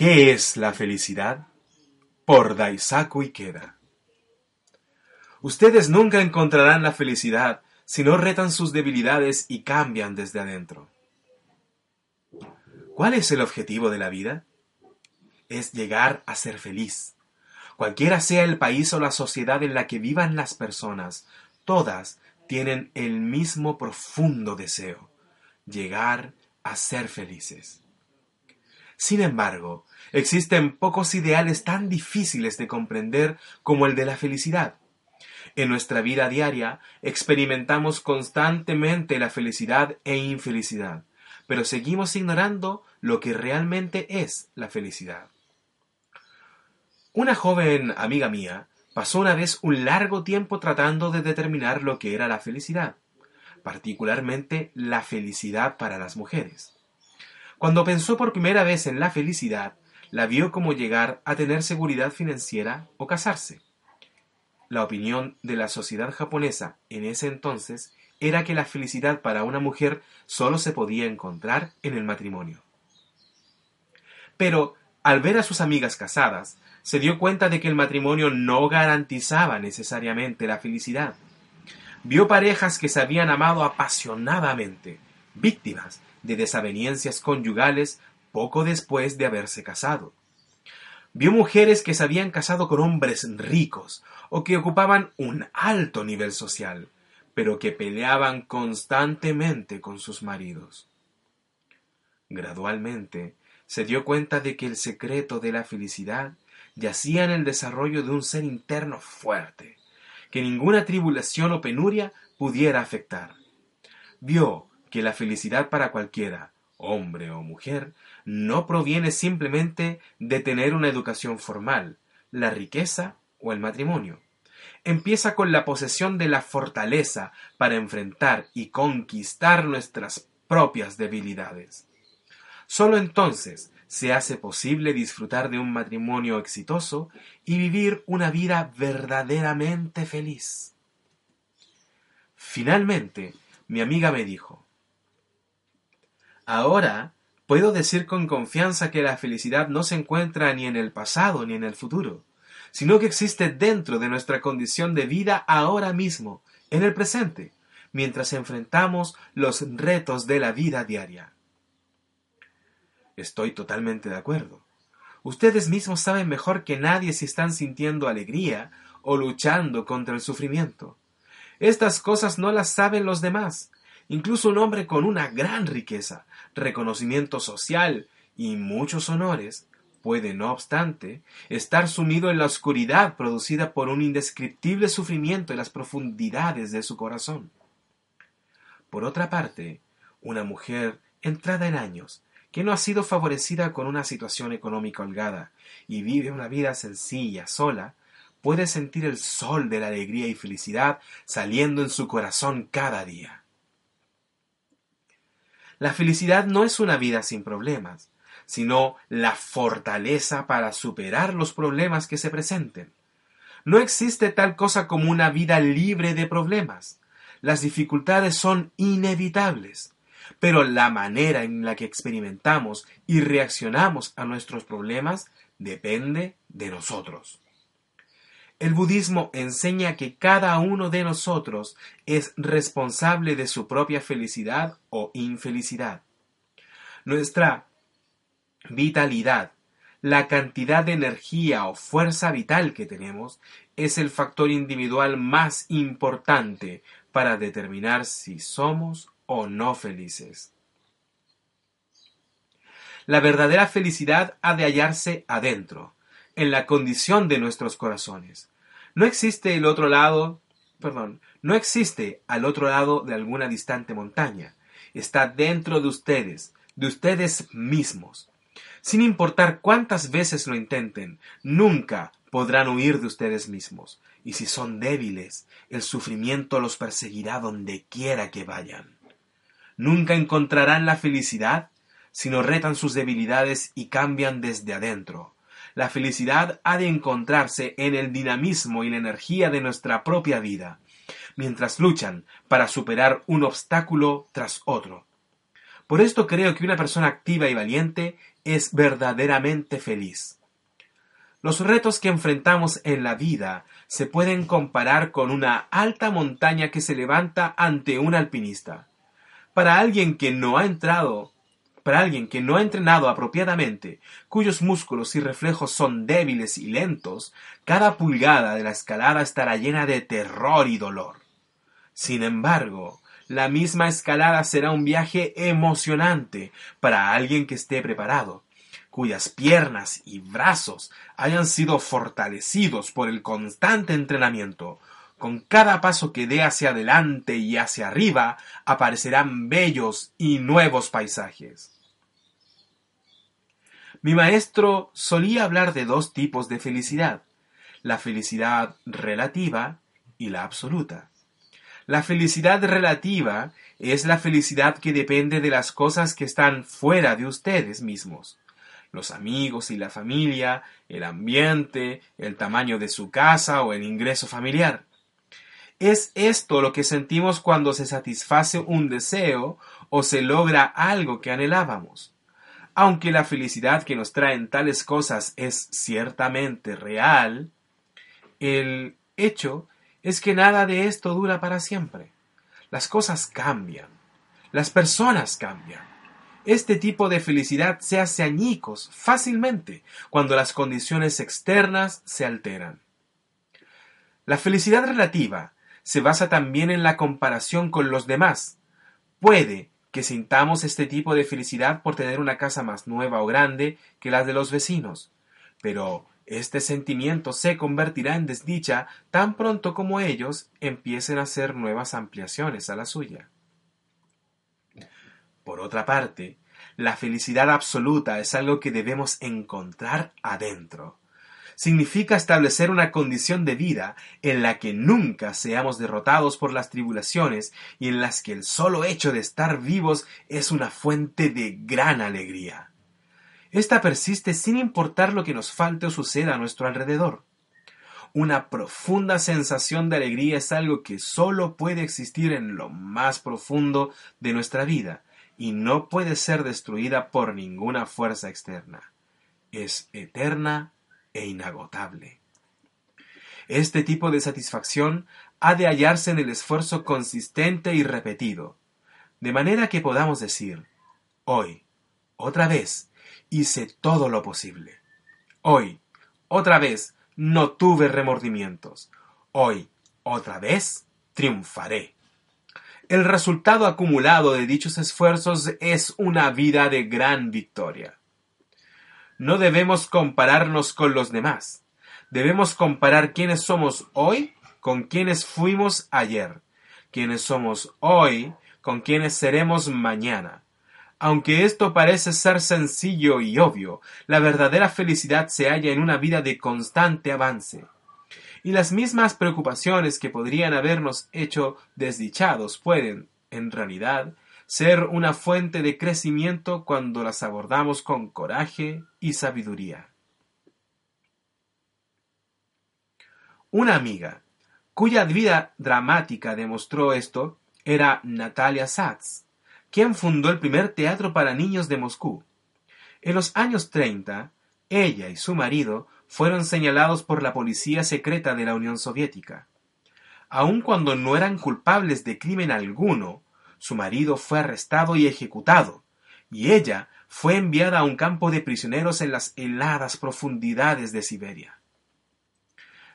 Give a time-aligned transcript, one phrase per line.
[0.00, 1.48] ¿Qué es la felicidad?
[2.24, 3.76] Por Daisaku Ikeda.
[5.42, 10.88] Ustedes nunca encontrarán la felicidad si no retan sus debilidades y cambian desde adentro.
[12.94, 14.46] ¿Cuál es el objetivo de la vida?
[15.50, 17.14] Es llegar a ser feliz.
[17.76, 21.26] Cualquiera sea el país o la sociedad en la que vivan las personas,
[21.66, 25.10] todas tienen el mismo profundo deseo,
[25.66, 27.82] llegar a ser felices.
[29.00, 34.74] Sin embargo, existen pocos ideales tan difíciles de comprender como el de la felicidad.
[35.56, 41.04] En nuestra vida diaria experimentamos constantemente la felicidad e infelicidad,
[41.46, 45.28] pero seguimos ignorando lo que realmente es la felicidad.
[47.12, 52.14] Una joven amiga mía pasó una vez un largo tiempo tratando de determinar lo que
[52.14, 52.96] era la felicidad,
[53.62, 56.76] particularmente la felicidad para las mujeres.
[57.58, 59.74] Cuando pensó por primera vez en la felicidad,
[60.10, 63.60] la vio como llegar a tener seguridad financiera o casarse.
[64.68, 69.58] La opinión de la sociedad japonesa en ese entonces era que la felicidad para una
[69.58, 72.62] mujer solo se podía encontrar en el matrimonio.
[74.36, 78.68] Pero, al ver a sus amigas casadas, se dio cuenta de que el matrimonio no
[78.68, 81.14] garantizaba necesariamente la felicidad.
[82.04, 84.98] Vio parejas que se habían amado apasionadamente,
[85.34, 88.00] víctimas de desavenencias conyugales
[88.32, 90.12] poco después de haberse casado.
[91.12, 96.32] Vio mujeres que se habían casado con hombres ricos o que ocupaban un alto nivel
[96.32, 96.88] social,
[97.34, 100.88] pero que peleaban constantemente con sus maridos.
[102.28, 103.34] Gradualmente
[103.66, 106.34] se dio cuenta de que el secreto de la felicidad
[106.76, 109.76] yacía en el desarrollo de un ser interno fuerte,
[110.30, 113.34] que ninguna tribulación o penuria pudiera afectar.
[114.20, 120.88] Vio que la felicidad para cualquiera, hombre o mujer, no proviene simplemente de tener una
[120.88, 121.98] educación formal,
[122.30, 124.20] la riqueza o el matrimonio.
[124.84, 131.86] Empieza con la posesión de la fortaleza para enfrentar y conquistar nuestras propias debilidades.
[132.66, 137.08] Solo entonces se hace posible disfrutar de un matrimonio exitoso
[137.44, 140.74] y vivir una vida verdaderamente feliz.
[142.36, 143.34] Finalmente,
[143.66, 144.59] mi amiga me dijo,
[146.52, 147.14] Ahora
[147.46, 151.54] puedo decir con confianza que la felicidad no se encuentra ni en el pasado ni
[151.54, 152.24] en el futuro,
[152.72, 157.52] sino que existe dentro de nuestra condición de vida ahora mismo, en el presente,
[157.92, 161.34] mientras enfrentamos los retos de la vida diaria.
[163.16, 164.60] Estoy totalmente de acuerdo.
[165.22, 168.72] Ustedes mismos saben mejor que nadie si están sintiendo alegría
[169.02, 170.98] o luchando contra el sufrimiento.
[171.60, 173.70] Estas cosas no las saben los demás,
[174.10, 176.26] Incluso un hombre con una gran riqueza,
[176.56, 179.68] reconocimiento social y muchos honores
[180.02, 185.70] puede, no obstante, estar sumido en la oscuridad producida por un indescriptible sufrimiento en las
[185.70, 187.52] profundidades de su corazón.
[188.90, 189.80] Por otra parte,
[190.22, 195.52] una mujer entrada en años, que no ha sido favorecida con una situación económica holgada
[195.86, 197.94] y vive una vida sencilla, sola,
[198.40, 203.39] puede sentir el sol de la alegría y felicidad saliendo en su corazón cada día.
[205.80, 208.10] La felicidad no es una vida sin problemas,
[208.44, 212.92] sino la fortaleza para superar los problemas que se presenten.
[213.64, 217.00] No existe tal cosa como una vida libre de problemas.
[217.40, 219.94] Las dificultades son inevitables,
[220.38, 227.39] pero la manera en la que experimentamos y reaccionamos a nuestros problemas depende de nosotros.
[228.60, 235.10] El budismo enseña que cada uno de nosotros es responsable de su propia felicidad o
[235.14, 236.02] infelicidad.
[237.06, 237.64] Nuestra
[238.68, 239.52] vitalidad,
[240.02, 243.40] la cantidad de energía o fuerza vital que tenemos,
[243.76, 246.82] es el factor individual más importante
[247.12, 250.52] para determinar si somos o no felices.
[253.06, 255.94] La verdadera felicidad ha de hallarse adentro,
[256.36, 258.49] en la condición de nuestros corazones.
[258.94, 260.40] No existe el otro lado,
[260.80, 264.54] perdón, no existe al otro lado de alguna distante montaña.
[264.94, 268.28] Está dentro de ustedes, de ustedes mismos.
[268.80, 274.00] Sin importar cuántas veces lo intenten, nunca podrán huir de ustedes mismos.
[274.24, 278.96] Y si son débiles, el sufrimiento los perseguirá donde quiera que vayan.
[279.76, 281.70] Nunca encontrarán la felicidad
[282.12, 285.34] si no retan sus debilidades y cambian desde adentro.
[285.80, 290.78] La felicidad ha de encontrarse en el dinamismo y la energía de nuestra propia vida,
[291.36, 295.06] mientras luchan para superar un obstáculo tras otro.
[295.86, 300.38] Por esto creo que una persona activa y valiente es verdaderamente feliz.
[301.40, 306.82] Los retos que enfrentamos en la vida se pueden comparar con una alta montaña que
[306.82, 308.88] se levanta ante un alpinista.
[309.54, 311.32] Para alguien que no ha entrado,
[311.82, 317.32] para alguien que no ha entrenado apropiadamente, cuyos músculos y reflejos son débiles y lentos,
[317.64, 321.16] cada pulgada de la escalada estará llena de terror y dolor.
[321.94, 326.50] Sin embargo, la misma escalada será un viaje emocionante
[326.80, 328.42] para alguien que esté preparado,
[328.90, 334.80] cuyas piernas y brazos hayan sido fortalecidos por el constante entrenamiento.
[335.20, 341.78] Con cada paso que dé hacia adelante y hacia arriba aparecerán bellos y nuevos paisajes.
[344.00, 347.22] Mi maestro solía hablar de dos tipos de felicidad,
[347.82, 349.80] la felicidad relativa
[350.16, 351.10] y la absoluta.
[351.84, 357.26] La felicidad relativa es la felicidad que depende de las cosas que están fuera de
[357.26, 358.38] ustedes mismos
[358.92, 364.26] los amigos y la familia, el ambiente, el tamaño de su casa o el ingreso
[364.26, 364.84] familiar.
[365.80, 371.30] Es esto lo que sentimos cuando se satisface un deseo o se logra algo que
[371.30, 372.14] anhelábamos.
[372.74, 377.50] Aunque la felicidad que nos traen tales cosas es ciertamente real,
[378.40, 379.68] el hecho
[380.02, 382.12] es que nada de esto dura para siempre.
[382.70, 383.88] Las cosas cambian,
[384.52, 385.82] las personas cambian,
[386.44, 392.80] este tipo de felicidad se hace añicos fácilmente cuando las condiciones externas se alteran.
[394.26, 395.54] La felicidad relativa
[395.90, 398.60] se basa también en la comparación con los demás.
[399.18, 403.76] Puede que sintamos este tipo de felicidad por tener una casa más nueva o grande
[403.98, 405.10] que la de los vecinos,
[405.60, 411.92] pero este sentimiento se convertirá en desdicha tan pronto como ellos empiecen a hacer nuevas
[411.92, 413.28] ampliaciones a la suya.
[415.42, 416.38] Por otra parte,
[416.76, 420.99] la felicidad absoluta es algo que debemos encontrar adentro.
[421.60, 427.52] Significa establecer una condición de vida en la que nunca seamos derrotados por las tribulaciones
[427.78, 432.00] y en las que el solo hecho de estar vivos es una fuente de gran
[432.00, 432.70] alegría.
[433.50, 437.24] Esta persiste sin importar lo que nos falte o suceda a nuestro alrededor.
[438.14, 443.92] Una profunda sensación de alegría es algo que solo puede existir en lo más profundo
[444.18, 445.02] de nuestra vida,
[445.36, 448.94] y no puede ser destruida por ninguna fuerza externa.
[449.52, 450.72] Es eterna
[451.12, 452.20] e inagotable.
[453.48, 455.06] Este tipo de satisfacción
[455.40, 458.56] ha de hallarse en el esfuerzo consistente y repetido,
[459.20, 460.66] de manera que podamos decir,
[461.24, 461.64] hoy,
[462.16, 462.90] otra vez,
[463.28, 464.78] hice todo lo posible.
[465.42, 465.80] Hoy,
[466.28, 468.90] otra vez, no tuve remordimientos.
[469.32, 469.68] Hoy,
[470.02, 471.94] otra vez, triunfaré.
[472.88, 477.99] El resultado acumulado de dichos esfuerzos es una vida de gran victoria.
[479.20, 481.62] No debemos compararnos con los demás.
[482.08, 486.40] Debemos comparar quiénes somos hoy con quienes fuimos ayer,
[486.90, 488.32] quiénes somos hoy
[488.62, 490.42] con quienes seremos mañana.
[490.98, 496.22] Aunque esto parece ser sencillo y obvio, la verdadera felicidad se halla en una vida
[496.22, 497.66] de constante avance
[498.42, 504.14] y las mismas preocupaciones que podrían habernos hecho desdichados pueden, en realidad,
[504.50, 509.90] ser una fuente de crecimiento cuando las abordamos con coraje y sabiduría.
[513.52, 514.22] Una amiga,
[514.74, 519.22] cuya vida dramática demostró esto, era Natalia Satz,
[519.70, 522.24] quien fundó el primer teatro para niños de Moscú.
[523.02, 524.32] En los años 30,
[524.68, 529.46] ella y su marido fueron señalados por la policía secreta de la Unión Soviética.
[530.28, 533.22] Aun cuando no eran culpables de crimen alguno,
[533.60, 535.84] su marido fue arrestado y ejecutado,
[536.30, 541.60] y ella fue enviada a un campo de prisioneros en las heladas profundidades de Siberia.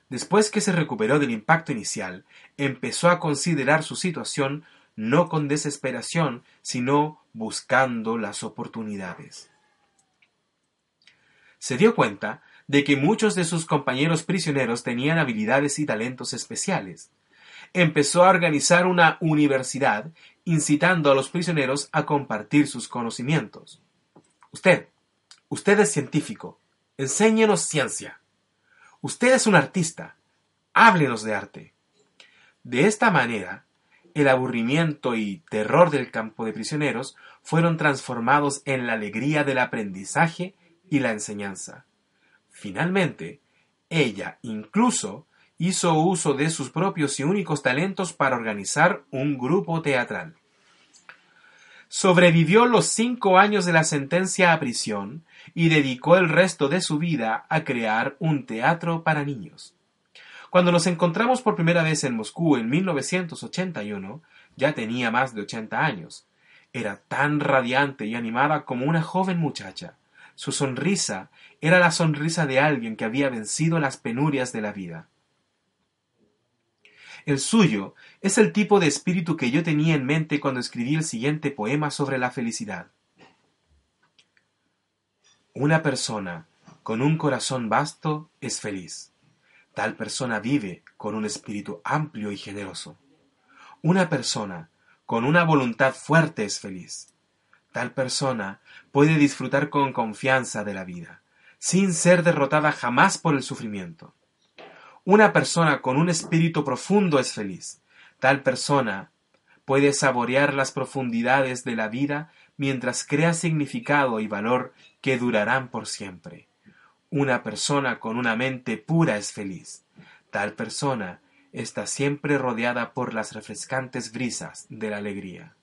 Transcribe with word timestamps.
Después 0.10 0.50
que 0.50 0.62
se 0.62 0.72
recuperó 0.72 1.20
del 1.20 1.30
impacto 1.32 1.72
inicial, 1.72 2.26
empezó 2.58 3.10
a 3.10 3.20
considerar 3.20 3.84
su 3.84 3.96
situación 3.96 4.66
no 4.96 5.30
con 5.30 5.48
desesperación, 5.48 6.44
sino 6.62 7.22
buscando 7.34 8.18
las 8.18 8.44
oportunidades. 8.44 9.52
Se 11.60 11.78
dio 11.78 11.94
cuenta 11.94 12.42
de 12.68 12.84
que 12.84 12.98
muchos 12.98 13.36
de 13.36 13.44
sus 13.44 13.66
compañeros 13.66 14.24
prisioneros 14.24 14.82
tenían 14.84 15.20
habilidades 15.20 15.78
y 15.78 15.86
talentos 15.86 16.34
especiales. 16.34 17.12
Empezó 17.78 18.24
a 18.24 18.30
organizar 18.30 18.88
una 18.88 19.18
universidad 19.20 20.10
incitando 20.46 21.12
a 21.12 21.14
los 21.14 21.28
prisioneros 21.28 21.90
a 21.92 22.06
compartir 22.06 22.70
sus 22.70 22.88
conocimientos. 22.88 23.82
Usted, 24.54 24.88
usted 25.50 25.82
es 25.82 25.92
científico, 25.92 26.58
enséñenos 26.98 27.64
ciencia. 27.64 28.22
Usted 29.02 29.34
es 29.34 29.46
un 29.46 29.56
artista, 29.56 30.16
háblenos 30.74 31.24
de 31.24 31.36
arte. 31.36 31.74
De 32.64 32.88
esta 32.88 33.12
manera, 33.12 33.66
el 34.14 34.30
aburrimiento 34.30 35.14
y 35.14 35.44
terror 35.50 35.90
del 35.90 36.12
campo 36.12 36.46
de 36.46 36.54
prisioneros 36.54 37.18
fueron 37.44 37.76
transformados 37.76 38.62
en 38.64 38.88
la 38.88 38.94
alegría 38.94 39.44
del 39.44 39.58
aprendizaje 39.58 40.56
y 40.90 41.00
la 41.00 41.12
enseñanza. 41.12 41.84
Finalmente, 42.50 43.42
ella 43.90 44.40
incluso 44.44 45.28
hizo 45.58 45.94
uso 45.94 46.34
de 46.34 46.50
sus 46.50 46.70
propios 46.70 47.20
y 47.20 47.24
únicos 47.24 47.64
talentos 47.64 48.14
para 48.14 48.36
organizar 48.36 49.04
un 49.12 49.38
grupo 49.38 49.82
teatral. 49.82 50.36
sobrevivió 51.88 52.66
los 52.66 52.88
cinco 52.88 53.38
años 53.38 53.64
de 53.64 53.72
la 53.72 53.84
sentencia 53.84 54.52
a 54.52 54.60
prisión 54.60 55.24
y 55.54 55.70
dedicó 55.70 56.18
el 56.18 56.28
resto 56.28 56.68
de 56.68 56.82
su 56.82 56.98
vida 56.98 57.46
a 57.48 57.64
crear 57.64 58.18
un 58.20 58.46
teatro 58.46 59.04
para 59.04 59.24
niños. 59.24 59.76
Cuando 60.50 60.72
nos 60.72 60.88
encontramos 60.88 61.42
por 61.42 61.56
primera 61.56 61.84
vez 61.84 62.04
en 62.04 62.16
Moscú 62.16 62.58
en 62.58 62.70
1981, 62.70 64.22
ya 64.56 64.74
tenía 64.74 65.12
más 65.12 65.36
de 65.36 65.42
80 65.42 65.86
años. 65.86 66.28
Era 66.74 67.02
tan 67.08 67.40
radiante 67.40 68.06
y 68.06 68.16
animada 68.16 68.66
como 68.66 68.86
una 68.86 69.02
joven 69.02 69.38
muchacha. 69.38 69.96
Su 70.36 70.52
sonrisa 70.52 71.30
era 71.62 71.80
la 71.80 71.92
sonrisa 71.92 72.46
de 72.46 72.60
alguien 72.60 72.96
que 72.96 73.06
había 73.06 73.30
vencido 73.30 73.80
las 73.80 73.98
penurias 73.98 74.52
de 74.52 74.62
la 74.62 74.72
vida. 74.72 75.08
El 77.26 77.40
suyo 77.40 77.96
es 78.22 78.38
el 78.38 78.54
tipo 78.54 78.80
de 78.80 78.86
espíritu 78.86 79.36
que 79.36 79.50
yo 79.50 79.64
tenía 79.64 79.96
en 79.96 80.06
mente 80.06 80.40
cuando 80.40 80.60
escribí 80.60 80.94
el 80.96 81.04
siguiente 81.04 81.50
poema 81.50 81.90
sobre 81.90 82.20
la 82.20 82.30
felicidad. 82.30 82.88
Una 85.54 85.82
persona 85.82 86.46
con 86.84 87.02
un 87.02 87.18
corazón 87.18 87.68
vasto 87.68 88.30
es 88.42 88.60
feliz. 88.60 89.12
Tal 89.74 89.96
persona 89.96 90.40
vive 90.40 90.84
con 90.98 91.16
un 91.16 91.26
espíritu 91.26 91.82
amplio 91.84 92.32
y 92.32 92.38
generoso. 92.38 92.96
Una 93.82 94.08
persona 94.08 94.70
con 95.08 95.26
una 95.26 95.44
voluntad 95.44 95.96
fuerte 95.96 96.46
es 96.46 96.60
feliz. 96.60 97.08
Tal 97.72 97.92
persona 97.92 98.62
puede 98.92 99.18
disfrutar 99.18 99.70
con 99.72 99.94
confianza 99.94 100.64
de 100.64 100.76
la 100.76 100.84
vida, 100.84 101.22
sin 101.58 101.94
ser 101.94 102.22
derrotada 102.22 102.72
jamás 102.72 103.18
por 103.18 103.34
el 103.34 103.42
sufrimiento. 103.42 104.14
Una 105.08 105.34
persona 105.34 105.84
con 105.84 105.98
un 105.98 106.10
espíritu 106.10 106.64
profundo 106.64 107.20
es 107.20 107.32
feliz. 107.32 107.80
Tal 108.20 108.42
persona 108.42 109.12
puede 109.64 109.94
saborear 109.94 110.56
las 110.56 110.72
profundidades 110.72 111.64
de 111.64 111.76
la 111.76 111.90
vida 111.90 112.32
mientras 112.58 113.06
crea 113.06 113.36
significado 113.36 114.20
y 114.20 114.28
valor 114.28 114.74
que 115.02 115.20
durarán 115.20 115.70
por 115.70 115.86
siempre. 115.86 116.48
Una 117.12 117.44
persona 117.44 118.00
con 118.00 118.18
una 118.18 118.36
mente 118.36 118.78
pura 118.78 119.18
es 119.18 119.32
feliz. 119.32 119.86
Tal 120.32 120.54
persona 120.54 121.22
está 121.54 121.86
siempre 121.86 122.40
rodeada 122.40 122.94
por 122.94 123.14
las 123.14 123.34
refrescantes 123.34 124.12
brisas 124.12 124.66
de 124.70 124.90
la 124.90 124.98
alegría. 124.98 125.56